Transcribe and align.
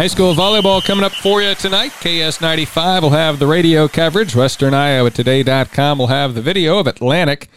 High 0.00 0.06
school 0.06 0.34
volleyball 0.34 0.82
coming 0.82 1.04
up 1.04 1.12
for 1.12 1.42
you 1.42 1.54
tonight. 1.54 1.90
KS95 1.90 3.02
will 3.02 3.10
have 3.10 3.38
the 3.38 3.46
radio 3.46 3.86
coverage. 3.86 4.34
Western 4.34 4.72
Iowa 4.72 5.10
Today.com 5.10 5.98
will 5.98 6.06
have 6.06 6.34
the 6.34 6.40
video 6.40 6.78
of 6.78 6.86
Atlantic 6.86 7.50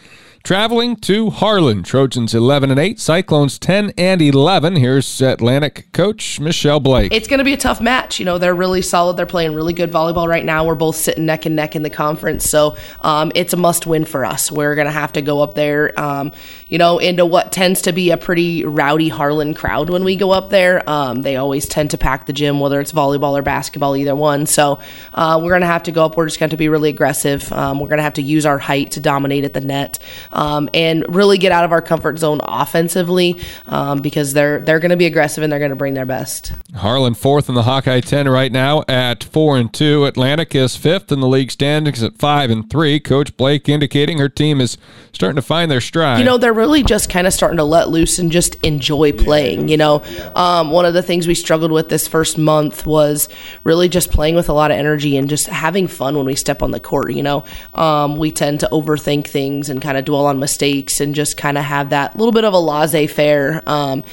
Traveling 0.44 0.96
to 0.96 1.30
Harlan, 1.30 1.82
Trojans 1.84 2.34
11 2.34 2.70
and 2.70 2.78
8, 2.78 3.00
Cyclones 3.00 3.58
10 3.58 3.94
and 3.96 4.20
11. 4.20 4.76
Here's 4.76 5.22
Atlantic 5.22 5.90
coach 5.92 6.38
Michelle 6.38 6.80
Blake. 6.80 7.14
It's 7.14 7.26
going 7.26 7.38
to 7.38 7.44
be 7.44 7.54
a 7.54 7.56
tough 7.56 7.80
match. 7.80 8.18
You 8.18 8.26
know, 8.26 8.36
they're 8.36 8.54
really 8.54 8.82
solid. 8.82 9.16
They're 9.16 9.24
playing 9.24 9.54
really 9.54 9.72
good 9.72 9.90
volleyball 9.90 10.28
right 10.28 10.44
now. 10.44 10.66
We're 10.66 10.74
both 10.74 10.96
sitting 10.96 11.24
neck 11.24 11.46
and 11.46 11.56
neck 11.56 11.76
in 11.76 11.82
the 11.82 11.88
conference. 11.88 12.46
So 12.46 12.76
um, 13.00 13.32
it's 13.34 13.54
a 13.54 13.56
must 13.56 13.86
win 13.86 14.04
for 14.04 14.22
us. 14.22 14.52
We're 14.52 14.74
going 14.74 14.84
to 14.84 14.92
have 14.92 15.12
to 15.12 15.22
go 15.22 15.40
up 15.40 15.54
there, 15.54 15.98
um, 15.98 16.30
you 16.68 16.76
know, 16.76 16.98
into 16.98 17.24
what 17.24 17.50
tends 17.50 17.80
to 17.80 17.92
be 17.92 18.10
a 18.10 18.18
pretty 18.18 18.66
rowdy 18.66 19.08
Harlan 19.08 19.54
crowd 19.54 19.88
when 19.88 20.04
we 20.04 20.14
go 20.14 20.30
up 20.30 20.50
there. 20.50 20.86
Um, 20.86 21.22
they 21.22 21.36
always 21.36 21.66
tend 21.66 21.92
to 21.92 21.96
pack 21.96 22.26
the 22.26 22.34
gym, 22.34 22.60
whether 22.60 22.82
it's 22.82 22.92
volleyball 22.92 23.32
or 23.32 23.40
basketball, 23.40 23.96
either 23.96 24.14
one. 24.14 24.44
So 24.44 24.78
uh, 25.14 25.40
we're 25.42 25.52
going 25.52 25.62
to 25.62 25.66
have 25.68 25.84
to 25.84 25.92
go 25.92 26.04
up. 26.04 26.18
We're 26.18 26.26
just 26.26 26.38
going 26.38 26.50
to 26.50 26.58
be 26.58 26.68
really 26.68 26.90
aggressive. 26.90 27.50
Um, 27.50 27.80
we're 27.80 27.88
going 27.88 27.96
to 27.96 28.04
have 28.04 28.12
to 28.14 28.22
use 28.22 28.44
our 28.44 28.58
height 28.58 28.90
to 28.90 29.00
dominate 29.00 29.44
at 29.44 29.54
the 29.54 29.62
net 29.62 29.98
um, 30.34 30.68
and 30.74 31.04
really 31.08 31.38
get 31.38 31.52
out 31.52 31.64
of 31.64 31.72
our 31.72 31.80
comfort 31.80 32.18
zone 32.18 32.40
offensively 32.44 33.40
um, 33.66 34.02
because 34.02 34.34
they're 34.34 34.58
they're 34.60 34.80
going 34.80 34.90
to 34.90 34.96
be 34.96 35.06
aggressive 35.06 35.42
and 35.42 35.50
they're 35.50 35.58
going 35.58 35.70
to 35.70 35.76
bring 35.76 35.94
their 35.94 36.04
best. 36.04 36.52
Harlan 36.74 37.14
fourth 37.14 37.48
in 37.48 37.54
the 37.54 37.62
Hawkeye 37.62 38.00
10 38.00 38.28
right 38.28 38.52
now 38.52 38.84
at 38.88 39.24
four 39.24 39.56
and 39.56 39.72
two. 39.72 40.04
Atlantic 40.04 40.54
is 40.54 40.76
fifth 40.76 41.10
in 41.10 41.20
the 41.20 41.28
league 41.28 41.50
standings 41.50 42.02
at 42.02 42.18
five 42.18 42.50
and 42.50 42.68
three. 42.68 43.00
Coach 43.00 43.36
Blake 43.36 43.68
indicating 43.68 44.18
her 44.18 44.28
team 44.28 44.60
is 44.60 44.76
starting 45.12 45.36
to 45.36 45.42
find 45.42 45.70
their 45.70 45.80
stride. 45.80 46.18
You 46.18 46.24
know, 46.24 46.36
they're 46.36 46.52
really 46.52 46.82
just 46.82 47.08
kind 47.08 47.26
of 47.26 47.32
starting 47.32 47.58
to 47.58 47.64
let 47.64 47.88
loose 47.88 48.18
and 48.18 48.30
just 48.32 48.56
enjoy 48.64 49.12
playing. 49.12 49.68
You 49.68 49.76
know, 49.76 50.02
um, 50.34 50.70
one 50.70 50.84
of 50.84 50.94
the 50.94 51.02
things 51.02 51.26
we 51.26 51.34
struggled 51.34 51.70
with 51.70 51.88
this 51.88 52.08
first 52.08 52.36
month 52.36 52.86
was 52.86 53.28
really 53.62 53.88
just 53.88 54.10
playing 54.10 54.34
with 54.34 54.48
a 54.48 54.52
lot 54.52 54.70
of 54.70 54.76
energy 54.76 55.16
and 55.16 55.28
just 55.28 55.46
having 55.46 55.86
fun 55.86 56.16
when 56.16 56.26
we 56.26 56.34
step 56.34 56.62
on 56.62 56.72
the 56.72 56.80
court. 56.80 57.12
You 57.12 57.22
know, 57.22 57.44
um, 57.74 58.16
we 58.16 58.32
tend 58.32 58.60
to 58.60 58.68
overthink 58.72 59.26
things 59.26 59.68
and 59.68 59.80
kind 59.80 59.96
of 59.96 60.04
dwell 60.04 60.23
on 60.24 60.38
mistakes 60.38 61.00
and 61.00 61.14
just 61.14 61.36
kind 61.36 61.58
of 61.58 61.64
have 61.64 61.90
that 61.90 62.16
little 62.16 62.32
bit 62.32 62.44
of 62.44 62.52
a 62.52 62.58
laissez 62.58 63.06
faire. 63.06 63.62
Um, 63.66 64.04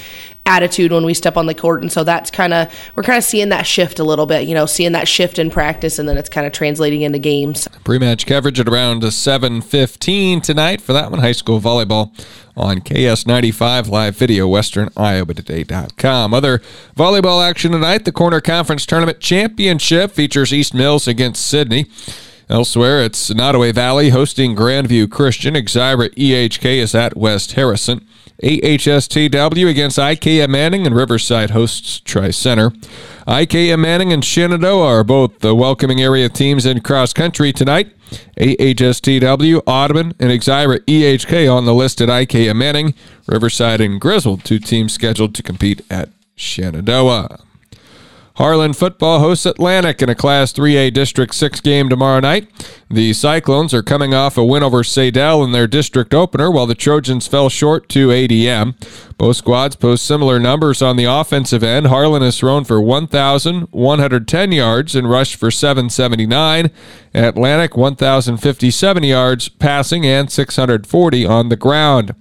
attitude 0.46 0.92
when 0.92 1.06
we 1.06 1.14
step 1.14 1.38
on 1.38 1.46
the 1.46 1.54
court. 1.54 1.82
And 1.82 1.92
so 1.92 2.04
that's 2.04 2.32
kind 2.32 2.54
of 2.54 2.72
we're 2.96 3.04
kind 3.04 3.18
of 3.18 3.24
seeing 3.24 3.50
that 3.50 3.66
shift 3.66 4.00
a 4.00 4.04
little 4.04 4.26
bit 4.26 4.48
you 4.48 4.54
know 4.54 4.66
seeing 4.66 4.92
that 4.94 5.08
shift 5.08 5.40
in 5.40 5.50
practice 5.52 6.00
and 6.00 6.10
then 6.10 6.18
it's 6.18 6.30
kind 6.30 6.48
of 6.48 6.54
translating 6.54 7.02
into 7.02 7.20
games. 7.20 7.68
Pre-match 7.84 8.26
coverage 8.26 8.60
at 8.60 8.68
around 8.68 9.04
7.15 9.04 10.42
tonight 10.42 10.82
for 10.82 10.94
that 10.94 11.12
one. 11.12 11.20
High 11.20 11.32
school 11.32 11.60
volleyball 11.60 12.12
on 12.58 12.80
ks95 12.80 13.88
live 13.88 14.18
video 14.18 14.46
western 14.46 14.90
iowa 14.98 15.34
today.com 15.34 16.34
other 16.34 16.60
volleyball 16.98 17.48
action 17.48 17.72
tonight 17.72 18.04
the 18.04 18.12
corner 18.12 18.42
conference 18.42 18.86
tournament 18.86 19.22
championship 19.22 20.12
features 20.12 20.52
east 20.52 20.74
mills 20.74 21.08
against 21.08 21.48
sidney 21.48 21.86
Elsewhere, 22.52 23.02
it's 23.02 23.30
Nodaway 23.30 23.74
Valley 23.74 24.10
hosting 24.10 24.58
Grandview 24.58 25.10
Christian. 25.10 25.54
Exira 25.54 26.10
EHK 26.16 26.80
is 26.80 26.94
at 26.94 27.16
West 27.16 27.54
Harrison. 27.54 28.06
AHSTW 28.44 29.70
against 29.70 29.98
IKM 29.98 30.50
Manning 30.50 30.86
and 30.86 30.94
Riverside 30.94 31.52
hosts 31.52 32.02
Tri 32.02 32.30
Center. 32.32 32.72
IKM 33.26 33.80
Manning 33.80 34.12
and 34.12 34.26
Shenandoah 34.26 34.86
are 34.86 35.04
both 35.06 35.40
the 35.40 35.56
welcoming 35.56 36.02
area 36.02 36.28
teams 36.28 36.66
in 36.66 36.82
cross 36.82 37.14
country 37.14 37.54
tonight. 37.54 37.96
AHSTW, 38.38 39.62
Audubon, 39.66 40.14
and 40.20 40.30
Exira 40.30 40.80
EHK 40.80 41.50
on 41.50 41.64
the 41.64 41.74
list 41.74 42.02
at 42.02 42.10
IKM 42.10 42.58
Manning. 42.58 42.94
Riverside 43.28 43.80
and 43.80 44.02
Griswold, 44.02 44.44
two 44.44 44.60
teams 44.60 44.92
scheduled 44.92 45.34
to 45.36 45.42
compete 45.42 45.86
at 45.90 46.10
Shenandoah. 46.36 47.46
Harlan 48.36 48.74
football 48.74 49.20
hosts 49.20 49.46
Atlantic 49.46 50.02
in 50.02 50.10
a 50.10 50.16
Class 50.16 50.54
3A 50.54 50.94
District 50.94 51.34
6 51.34 51.60
game 51.62 51.90
tomorrow 51.90 52.20
night. 52.20 52.50
The 52.90 53.14
Cyclones 53.14 53.74
are 53.74 53.84
coming 53.84 54.14
off 54.14 54.38
a 54.38 54.44
win 54.44 54.64
over 54.64 54.84
Saydel 54.84 55.44
in 55.46 55.52
their 55.52 55.68
district 55.68 56.14
opener, 56.14 56.52
while 56.52 56.66
the 56.66 56.76
Trojans 56.76 57.28
fell 57.28 57.50
short 57.50 57.88
to 57.90 58.08
ADM. 58.10 58.76
Both 59.18 59.38
squads 59.38 59.76
post 59.76 60.06
similar 60.06 60.40
numbers 60.40 60.82
on 60.82 60.98
the 60.98 61.06
offensive 61.06 61.64
end. 61.64 61.88
Harlan 61.88 62.22
has 62.22 62.40
thrown 62.40 62.64
for 62.64 62.82
1,110 62.82 64.52
yards 64.52 64.96
and 64.96 65.10
rushed 65.10 65.36
for 65.36 65.52
779. 65.52 66.72
Atlantic 67.14 67.78
1,057 67.78 69.04
yards 69.04 69.48
passing 69.48 70.06
and 70.06 70.32
640 70.32 71.26
on 71.26 71.50
the 71.50 71.56
ground. 71.56 72.16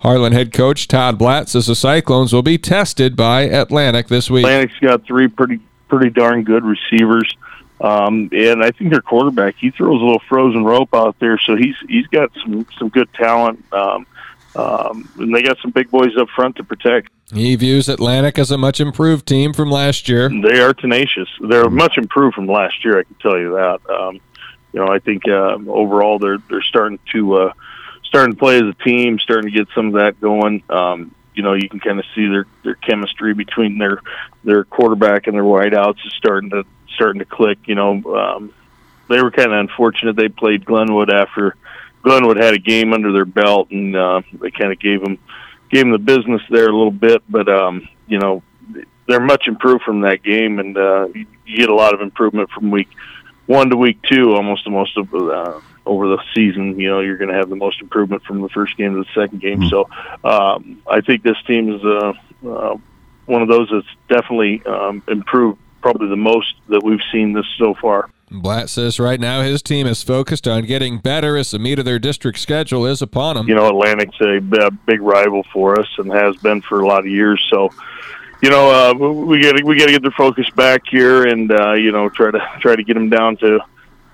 Harlan 0.00 0.32
head 0.32 0.52
coach 0.52 0.88
Todd 0.88 1.18
Bladt 1.18 1.48
says 1.48 1.66
the 1.66 1.74
Cyclones 1.74 2.32
will 2.32 2.42
be 2.42 2.58
tested 2.58 3.16
by 3.16 3.42
Atlantic 3.42 4.08
this 4.08 4.30
week. 4.30 4.44
Atlantic's 4.44 4.78
got 4.80 5.04
three 5.04 5.28
pretty 5.28 5.60
pretty 5.88 6.10
darn 6.10 6.44
good 6.44 6.64
receivers. 6.64 7.32
Um, 7.80 8.30
and 8.32 8.62
I 8.62 8.70
think 8.70 8.90
their 8.90 9.02
quarterback 9.02 9.56
he 9.56 9.70
throws 9.70 10.00
a 10.00 10.04
little 10.04 10.22
frozen 10.28 10.64
rope 10.64 10.94
out 10.94 11.18
there, 11.18 11.38
so 11.38 11.56
he's 11.56 11.76
he's 11.88 12.06
got 12.06 12.30
some 12.42 12.66
some 12.78 12.88
good 12.88 13.12
talent. 13.12 13.64
Um, 13.72 14.06
um, 14.54 15.08
and 15.18 15.34
they 15.34 15.42
got 15.42 15.58
some 15.60 15.70
big 15.70 15.90
boys 15.90 16.16
up 16.18 16.28
front 16.34 16.56
to 16.56 16.64
protect. 16.64 17.10
He 17.34 17.54
views 17.56 17.88
Atlantic 17.88 18.38
as 18.38 18.50
a 18.50 18.56
much 18.56 18.80
improved 18.80 19.26
team 19.26 19.52
from 19.52 19.70
last 19.70 20.08
year. 20.08 20.30
They 20.30 20.60
are 20.60 20.72
tenacious. 20.72 21.28
They're 21.40 21.68
much 21.68 21.98
improved 21.98 22.36
from 22.36 22.46
last 22.46 22.84
year. 22.84 22.98
I 23.00 23.02
can 23.02 23.16
tell 23.16 23.38
you 23.38 23.54
that. 23.54 23.80
Um, 23.90 24.20
you 24.72 24.80
know, 24.80 24.88
I 24.88 24.98
think 24.98 25.28
uh, 25.28 25.58
overall 25.68 26.18
they're 26.18 26.38
they're 26.48 26.62
starting 26.62 26.98
to 27.12 27.34
uh, 27.34 27.52
starting 28.04 28.34
to 28.34 28.38
play 28.38 28.56
as 28.56 28.62
a 28.62 28.84
team, 28.84 29.18
starting 29.18 29.50
to 29.50 29.56
get 29.56 29.68
some 29.74 29.88
of 29.88 29.92
that 29.94 30.20
going. 30.20 30.62
Um, 30.70 31.14
you 31.36 31.42
know, 31.42 31.52
you 31.52 31.68
can 31.68 31.80
kind 31.80 31.98
of 31.98 32.06
see 32.14 32.26
their 32.26 32.46
their 32.64 32.74
chemistry 32.74 33.34
between 33.34 33.78
their 33.78 34.00
their 34.42 34.64
quarterback 34.64 35.26
and 35.26 35.36
their 35.36 35.44
wideouts 35.44 36.04
is 36.06 36.14
starting 36.14 36.50
to 36.50 36.64
starting 36.94 37.18
to 37.20 37.26
click. 37.26 37.58
You 37.66 37.74
know, 37.74 38.02
um, 38.16 38.54
they 39.08 39.22
were 39.22 39.30
kind 39.30 39.52
of 39.52 39.58
unfortunate. 39.60 40.16
They 40.16 40.28
played 40.28 40.64
Glenwood 40.64 41.12
after 41.12 41.54
Glenwood 42.02 42.38
had 42.38 42.54
a 42.54 42.58
game 42.58 42.94
under 42.94 43.12
their 43.12 43.26
belt, 43.26 43.70
and 43.70 43.94
uh, 43.94 44.22
they 44.40 44.50
kind 44.50 44.72
of 44.72 44.80
gave 44.80 45.02
them 45.02 45.18
gave 45.70 45.82
them 45.82 45.92
the 45.92 45.98
business 45.98 46.40
there 46.48 46.68
a 46.68 46.76
little 46.76 46.90
bit. 46.90 47.22
But 47.28 47.48
um, 47.50 47.86
you 48.06 48.18
know, 48.18 48.42
they're 49.06 49.20
much 49.20 49.46
improved 49.46 49.82
from 49.82 50.00
that 50.00 50.22
game, 50.22 50.58
and 50.58 50.76
uh, 50.76 51.08
you, 51.14 51.26
get 51.46 51.68
a 51.68 51.74
lot 51.74 51.94
of 51.94 52.00
improvement 52.00 52.50
from 52.50 52.70
week 52.70 52.88
one 53.44 53.68
to 53.70 53.76
week 53.76 54.00
two, 54.02 54.34
almost 54.34 54.64
the 54.64 54.70
most 54.70 54.96
of 54.96 55.14
uh, 55.14 55.60
over 55.86 56.08
the 56.08 56.22
season. 56.34 56.78
You 56.78 56.90
know, 56.90 57.00
you're 57.00 57.16
going 57.16 57.30
to 57.30 57.36
have 57.36 57.48
the 57.48 57.56
most 57.56 57.80
improvement 57.80 58.24
from 58.24 58.42
the 58.42 58.48
first 58.48 58.76
game 58.76 58.94
to 58.94 59.04
the 59.04 59.20
second 59.20 59.40
game. 59.40 59.60
Mm-hmm. 59.60 59.68
So 59.68 59.88
um, 60.28 60.82
I 60.86 61.00
think 61.00 61.22
this 61.22 61.36
team 61.46 61.72
is 61.72 61.84
uh, 61.84 62.12
uh, 62.48 62.76
one 63.26 63.42
of 63.42 63.48
those 63.48 63.68
that's 63.70 63.86
definitely 64.08 64.62
um, 64.66 65.02
improved, 65.08 65.58
probably 65.80 66.08
the 66.08 66.16
most 66.16 66.54
that 66.68 66.82
we've 66.82 67.00
seen 67.12 67.32
this 67.32 67.46
so 67.58 67.74
far. 67.74 68.10
Bladt 68.30 68.68
says 68.68 68.98
right 68.98 69.20
now 69.20 69.42
his 69.42 69.62
team 69.62 69.86
is 69.86 70.02
focused 70.02 70.48
on 70.48 70.64
getting 70.64 70.98
better 70.98 71.36
as 71.36 71.52
the 71.52 71.60
meat 71.60 71.78
of 71.78 71.84
their 71.84 72.00
district 72.00 72.40
schedule 72.40 72.84
is 72.84 73.00
upon 73.00 73.36
them. 73.36 73.48
You 73.48 73.54
know, 73.54 73.68
Atlantic's 73.68 74.20
a, 74.20 74.40
big 74.84 75.00
rival 75.00 75.44
for 75.52 75.78
us 75.80 75.88
and 75.98 76.12
has 76.12 76.36
been 76.36 76.60
for 76.60 76.80
a 76.80 76.88
lot 76.88 77.00
of 77.00 77.06
years. 77.06 77.44
So, 77.50 77.70
you 78.42 78.50
know, 78.50 78.70
uh, 78.70 78.94
we 78.94 79.40
got 79.40 79.62
we 79.62 79.78
got 79.78 79.86
to 79.86 79.92
get 79.92 80.02
their 80.02 80.10
focus 80.10 80.50
back 80.50 80.82
here 80.88 81.24
and 81.24 81.52
uh, 81.52 81.74
you 81.74 81.92
know 81.92 82.08
try 82.08 82.32
to 82.32 82.40
try 82.60 82.74
to 82.74 82.82
get 82.82 82.94
them 82.94 83.08
down 83.08 83.36
to 83.38 83.60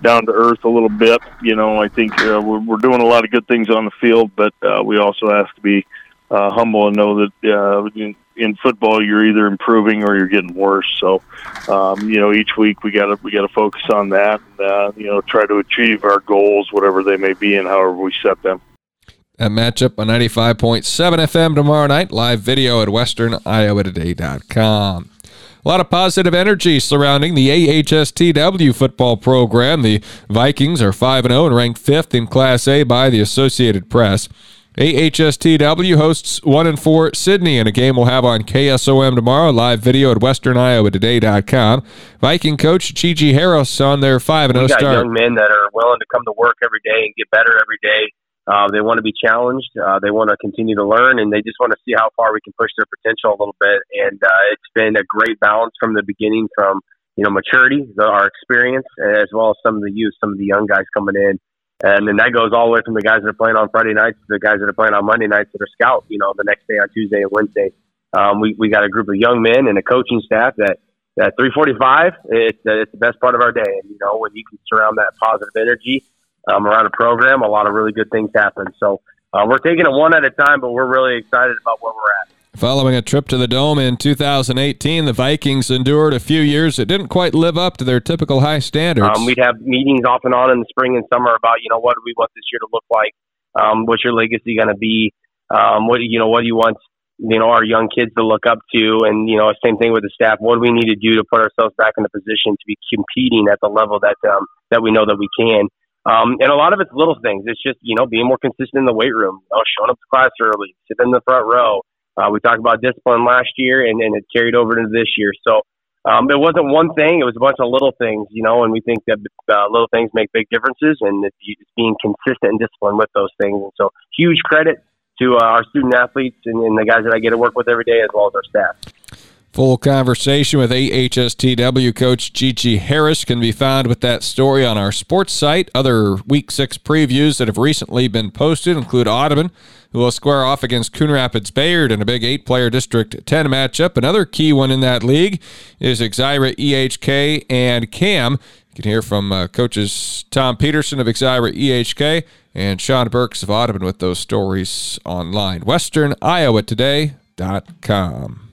down 0.02 0.26
to 0.26 0.32
earth 0.32 0.64
a 0.64 0.68
little 0.68 0.88
bit. 0.88 1.20
You 1.42 1.56
know, 1.56 1.80
I 1.80 1.88
think 1.88 2.12
uh, 2.20 2.40
we're, 2.44 2.60
we're 2.60 2.76
doing 2.76 3.00
a 3.00 3.06
lot 3.06 3.24
of 3.24 3.30
good 3.30 3.46
things 3.46 3.70
on 3.70 3.84
the 3.84 3.90
field, 4.00 4.32
but 4.36 4.52
uh, 4.62 4.82
we 4.84 4.98
also 4.98 5.30
have 5.30 5.52
to 5.54 5.60
be 5.60 5.86
uh, 6.30 6.50
humble 6.50 6.88
and 6.88 6.96
know 6.96 7.20
that 7.20 7.32
uh, 7.44 7.84
in, 7.94 8.16
in 8.36 8.56
football 8.56 9.04
you're 9.04 9.26
either 9.26 9.46
improving 9.46 10.02
or 10.02 10.16
you're 10.16 10.28
getting 10.28 10.54
worse. 10.54 10.86
So, 10.98 11.22
um, 11.68 12.08
you 12.08 12.20
know, 12.20 12.32
each 12.32 12.56
week 12.56 12.82
we 12.82 12.90
got 12.90 13.06
to 13.06 13.18
we 13.22 13.30
got 13.30 13.42
to 13.42 13.52
focus 13.52 13.82
on 13.92 14.08
that. 14.10 14.40
And, 14.58 14.60
uh, 14.60 14.92
you 14.96 15.06
know, 15.06 15.20
try 15.20 15.46
to 15.46 15.58
achieve 15.58 16.04
our 16.04 16.20
goals, 16.20 16.72
whatever 16.72 17.02
they 17.02 17.16
may 17.16 17.34
be, 17.34 17.56
and 17.56 17.69
however 17.69 17.94
we 17.94 18.14
set 18.22 18.42
them. 18.42 18.60
That 19.38 19.50
matchup 19.50 19.98
on 19.98 20.08
95.7 20.08 21.16
FM 21.16 21.54
tomorrow 21.54 21.86
night. 21.86 22.12
Live 22.12 22.40
video 22.40 22.82
at 22.82 22.88
westerniowatoday.com. 22.88 25.11
A 25.64 25.69
lot 25.69 25.79
of 25.79 25.91
positive 25.91 26.35
energy 26.35 26.81
surrounding 26.81 27.37
the 27.37 27.49
AHSTW 27.49 28.75
football 28.75 29.17
program. 29.17 29.82
The 29.82 30.03
Vikings 30.29 30.82
are 30.82 30.93
5 30.93 31.26
0 31.26 31.47
and 31.47 31.55
ranked 31.55 31.79
fifth 31.79 32.14
in 32.17 32.26
Class 32.26 32.67
A 32.67 32.82
by 32.82 33.11
the 33.11 33.20
Associated 33.20 33.88
Press. 33.88 34.29
AHSTW 34.76 35.97
hosts 35.97 36.43
1 36.43 36.67
and 36.67 36.81
4 36.81 37.14
Sidney 37.14 37.59
in 37.59 37.69
a 37.69 37.70
game 37.70 37.94
we'll 37.94 38.06
have 38.06 38.25
on 38.25 38.43
KSOM 38.43 39.14
tomorrow. 39.14 39.50
Live 39.50 39.81
video 39.81 40.11
at 40.11 40.17
westerniowatoday.com. 40.17 41.85
Viking 42.20 42.56
coach 42.56 42.93
Gigi 42.94 43.35
Harris 43.35 43.81
on 43.81 44.00
their 44.00 44.19
5 44.19 44.50
and 44.50 44.56
0 44.56 44.67
start. 44.67 44.82
young 44.82 45.12
men 45.12 45.37
that 45.37 45.50
are 45.53 45.69
willing 45.73 46.00
to 46.00 46.06
come 46.12 46.23
to 46.25 46.32
work 46.37 46.56
every 46.64 46.81
day 46.82 47.05
and 47.05 47.14
get 47.17 47.31
better 47.31 47.53
every 47.53 47.79
day. 47.82 48.11
Uh, 48.46 48.66
they 48.72 48.80
want 48.80 48.98
to 48.98 49.02
be 49.02 49.12
challenged. 49.12 49.70
Uh, 49.78 50.00
they 50.02 50.10
want 50.10 50.30
to 50.30 50.36
continue 50.36 50.74
to 50.74 50.84
learn, 50.84 51.18
and 51.18 51.32
they 51.32 51.42
just 51.42 51.56
want 51.60 51.72
to 51.72 51.78
see 51.84 51.94
how 51.96 52.10
far 52.16 52.32
we 52.32 52.40
can 52.40 52.52
push 52.58 52.70
their 52.76 52.86
potential 52.90 53.30
a 53.30 53.38
little 53.38 53.56
bit. 53.60 53.78
And 54.06 54.22
uh, 54.22 54.42
it's 54.52 54.70
been 54.74 54.96
a 54.96 55.04
great 55.06 55.38
balance 55.38 55.74
from 55.78 55.94
the 55.94 56.02
beginning, 56.02 56.48
from 56.54 56.80
you 57.16 57.24
know 57.24 57.30
maturity, 57.30 57.86
the, 57.94 58.04
our 58.04 58.26
experience, 58.26 58.86
as 58.98 59.28
well 59.32 59.50
as 59.50 59.56
some 59.62 59.76
of 59.76 59.82
the 59.82 59.92
youth, 59.92 60.14
some 60.20 60.32
of 60.32 60.38
the 60.38 60.46
young 60.46 60.66
guys 60.66 60.84
coming 60.92 61.14
in. 61.14 61.38
And 61.84 62.06
then 62.06 62.16
that 62.16 62.32
goes 62.32 62.50
all 62.52 62.66
the 62.66 62.72
way 62.72 62.80
from 62.84 62.94
the 62.94 63.02
guys 63.02 63.22
that 63.22 63.28
are 63.28 63.32
playing 63.32 63.56
on 63.56 63.68
Friday 63.70 63.94
nights 63.94 64.18
to 64.18 64.26
the 64.28 64.38
guys 64.38 64.58
that 64.58 64.68
are 64.68 64.72
playing 64.72 64.94
on 64.94 65.04
Monday 65.04 65.26
nights 65.26 65.50
that 65.52 65.62
are 65.62 65.72
scout. 65.74 66.04
You 66.08 66.18
know, 66.18 66.34
the 66.36 66.44
next 66.44 66.66
day 66.66 66.78
on 66.82 66.88
Tuesday 66.90 67.22
and 67.22 67.30
Wednesday. 67.30 67.72
Um, 68.12 68.40
we 68.40 68.54
we 68.58 68.68
got 68.68 68.84
a 68.84 68.88
group 68.88 69.08
of 69.08 69.14
young 69.14 69.40
men 69.40 69.66
and 69.68 69.78
a 69.78 69.82
coaching 69.82 70.20
staff 70.20 70.54
that 70.58 70.78
at 71.20 71.36
345, 71.36 72.12
it's, 72.30 72.58
it's 72.64 72.90
the 72.90 72.96
best 72.96 73.20
part 73.20 73.34
of 73.34 73.42
our 73.42 73.52
day. 73.52 73.60
And, 73.60 73.90
you 73.90 73.98
know, 74.00 74.16
when 74.16 74.32
you 74.34 74.44
can 74.48 74.58
surround 74.66 74.96
that 74.96 75.12
positive 75.20 75.52
energy 75.56 76.04
um, 76.50 76.66
around 76.66 76.86
a 76.86 76.90
program, 76.90 77.42
a 77.42 77.48
lot 77.48 77.66
of 77.66 77.74
really 77.74 77.92
good 77.92 78.10
things 78.10 78.30
happen. 78.34 78.66
So 78.78 79.00
uh, 79.32 79.44
we're 79.46 79.58
taking 79.58 79.86
it 79.86 79.90
one 79.90 80.14
at 80.14 80.24
a 80.24 80.30
time, 80.30 80.60
but 80.60 80.72
we're 80.72 80.90
really 80.90 81.18
excited 81.18 81.56
about 81.60 81.82
where 81.82 81.92
we're 81.92 82.00
at. 82.22 82.32
Following 82.58 82.94
a 82.94 83.00
trip 83.00 83.28
to 83.28 83.38
the 83.38 83.48
Dome 83.48 83.78
in 83.78 83.96
2018, 83.96 85.06
the 85.06 85.12
Vikings 85.14 85.70
endured 85.70 86.12
a 86.12 86.20
few 86.20 86.42
years 86.42 86.76
that 86.76 86.84
didn't 86.84 87.08
quite 87.08 87.34
live 87.34 87.56
up 87.56 87.78
to 87.78 87.84
their 87.84 87.98
typical 87.98 88.40
high 88.40 88.58
standards. 88.58 89.16
Um, 89.16 89.24
we'd 89.24 89.38
have 89.38 89.60
meetings 89.62 90.04
off 90.06 90.20
and 90.24 90.34
on 90.34 90.50
in 90.50 90.60
the 90.60 90.66
spring 90.68 90.96
and 90.96 91.04
summer 91.12 91.34
about, 91.34 91.62
you 91.62 91.70
know, 91.70 91.78
what 91.78 91.94
do 91.94 92.02
we 92.04 92.12
want 92.16 92.30
this 92.36 92.44
year 92.52 92.58
to 92.60 92.68
look 92.70 92.84
like? 92.90 93.14
Um, 93.58 93.86
what's 93.86 94.04
your 94.04 94.12
legacy 94.12 94.54
going 94.56 94.68
to 94.68 94.76
be? 94.76 95.14
Um, 95.48 95.86
what 95.86 96.00
you 96.00 96.18
know, 96.18 96.28
what 96.28 96.40
do 96.40 96.46
you 96.46 96.56
want 96.56 96.76
you 97.18 97.38
know 97.38 97.50
our 97.50 97.64
young 97.64 97.88
kids 97.88 98.10
to 98.16 98.24
look 98.24 98.46
up 98.46 98.58
to 98.74 99.00
and 99.04 99.28
you 99.28 99.36
know 99.36 99.52
same 99.64 99.76
thing 99.76 99.92
with 99.92 100.02
the 100.02 100.10
staff 100.14 100.38
what 100.40 100.56
do 100.56 100.60
we 100.60 100.72
need 100.72 100.88
to 100.88 100.96
do 100.96 101.14
to 101.14 101.24
put 101.30 101.40
ourselves 101.40 101.74
back 101.76 101.92
in 101.96 102.02
the 102.02 102.08
position 102.08 102.56
to 102.56 102.64
be 102.66 102.76
competing 102.92 103.46
at 103.52 103.58
the 103.60 103.68
level 103.68 104.00
that 104.00 104.16
um, 104.28 104.46
that 104.70 104.82
we 104.82 104.90
know 104.90 105.04
that 105.04 105.16
we 105.16 105.28
can 105.38 105.68
um, 106.04 106.37
and 106.40 106.50
a 106.50 106.54
lot 106.54 106.72
of 106.72 106.81
it's 106.81 106.90
little 106.93 107.16
things. 107.22 107.44
It's 107.46 107.62
just 107.62 107.78
you 107.82 107.94
know 107.94 108.06
being 108.06 108.26
more 108.26 108.38
consistent 108.38 108.81
in 108.81 108.87
the 108.87 108.94
weight 108.94 109.14
room 109.14 109.40
you 109.43 109.56
know, 109.56 109.62
showing 109.78 109.90
up 109.90 109.99
to 109.99 110.06
class 110.12 110.31
early 110.40 110.75
sitting 110.88 111.06
in 111.06 111.10
the 111.12 111.20
front 111.25 111.46
row. 111.46 111.82
Uh, 112.16 112.28
we 112.31 112.40
talked 112.40 112.58
about 112.58 112.82
discipline 112.82 113.25
last 113.25 113.50
year 113.56 113.87
and, 113.87 114.02
and 114.02 114.14
it 114.14 114.25
carried 114.34 114.54
over 114.54 114.78
into 114.78 114.90
this 114.90 115.08
year. 115.16 115.32
So 115.46 115.62
um, 116.04 116.31
it 116.31 116.38
wasn't 116.38 116.66
one 116.66 116.93
thing 116.94 117.20
it 117.20 117.25
was 117.25 117.37
a 117.37 117.40
bunch 117.40 117.56
of 117.58 117.70
little 117.70 117.93
things 117.96 118.26
you 118.31 118.43
know 118.43 118.64
and 118.64 118.72
we 118.72 118.81
think 118.81 118.99
that 119.06 119.19
uh, 119.49 119.66
little 119.70 119.88
things 119.93 120.10
make 120.12 120.31
big 120.32 120.49
differences 120.50 120.99
and 121.00 121.25
it's 121.25 121.37
being 121.76 121.94
consistent 122.02 122.50
and 122.50 122.58
disciplined 122.58 122.99
with 122.99 123.10
those 123.14 123.31
things. 123.40 123.62
And 123.62 123.72
so 123.76 123.90
huge 124.16 124.38
credit 124.44 124.82
to 125.20 125.37
uh, 125.37 125.44
our 125.44 125.64
student 125.70 125.94
athletes 125.94 126.38
and, 126.46 126.62
and 126.62 126.76
the 126.76 126.84
guys 126.84 127.04
that 127.04 127.14
I 127.14 127.19
get 127.19 127.31
to 127.31 127.38
work 127.38 127.54
with 127.56 127.69
every 127.69 127.84
day, 127.84 128.00
as 128.02 128.08
well 128.12 128.26
as 128.26 128.34
our 128.34 128.44
staff. 128.44 129.01
Full 129.52 129.76
conversation 129.76 130.58
with 130.60 130.70
AHSTW 130.70 131.94
coach 131.94 132.32
Gigi 132.32 132.78
Harris 132.78 133.26
can 133.26 133.38
be 133.38 133.52
found 133.52 133.87
with 133.87 134.00
that 134.00 134.22
story 134.22 134.64
on 134.64 134.78
our 134.78 134.93
sports 134.93 135.34
site. 135.34 135.70
Other 135.75 136.14
Week 136.26 136.50
6 136.50 136.78
previews 136.78 137.37
that 137.37 137.49
have 137.49 137.58
recently 137.58 138.08
been 138.08 138.31
posted 138.31 138.78
include 138.78 139.06
Audubon, 139.06 139.50
who 139.90 139.99
will 139.99 140.10
square 140.10 140.43
off 140.43 140.62
against 140.62 140.94
Coon 140.94 141.10
Rapids 141.10 141.50
Bayard 141.50 141.93
in 141.93 142.00
a 142.00 142.06
big 142.06 142.25
eight 142.25 142.46
player 142.46 142.70
District 142.70 143.26
10 143.26 143.46
matchup. 143.49 143.99
Another 143.99 144.25
key 144.25 144.54
one 144.54 144.70
in 144.70 144.81
that 144.81 145.04
league 145.04 145.38
is 145.78 146.00
Exira 146.00 146.56
EHK 146.56 147.44
and 147.50 147.93
CAM. 147.93 148.38
You 148.70 148.76
can 148.82 148.90
hear 148.90 149.02
from 149.02 149.31
uh, 149.32 149.49
coaches 149.49 150.25
Tom 150.31 150.56
Peterson 150.56 150.99
of 150.99 151.06
Exira 151.06 151.54
EHK 151.54 152.22
and 152.54 152.81
Sean 152.81 153.10
Burks 153.10 153.43
of 153.43 153.50
Audubon 153.50 153.84
with 153.84 153.99
those 153.99 154.19
stories 154.19 154.99
online. 155.04 155.60
WesternIowaToday.com. 155.60 158.51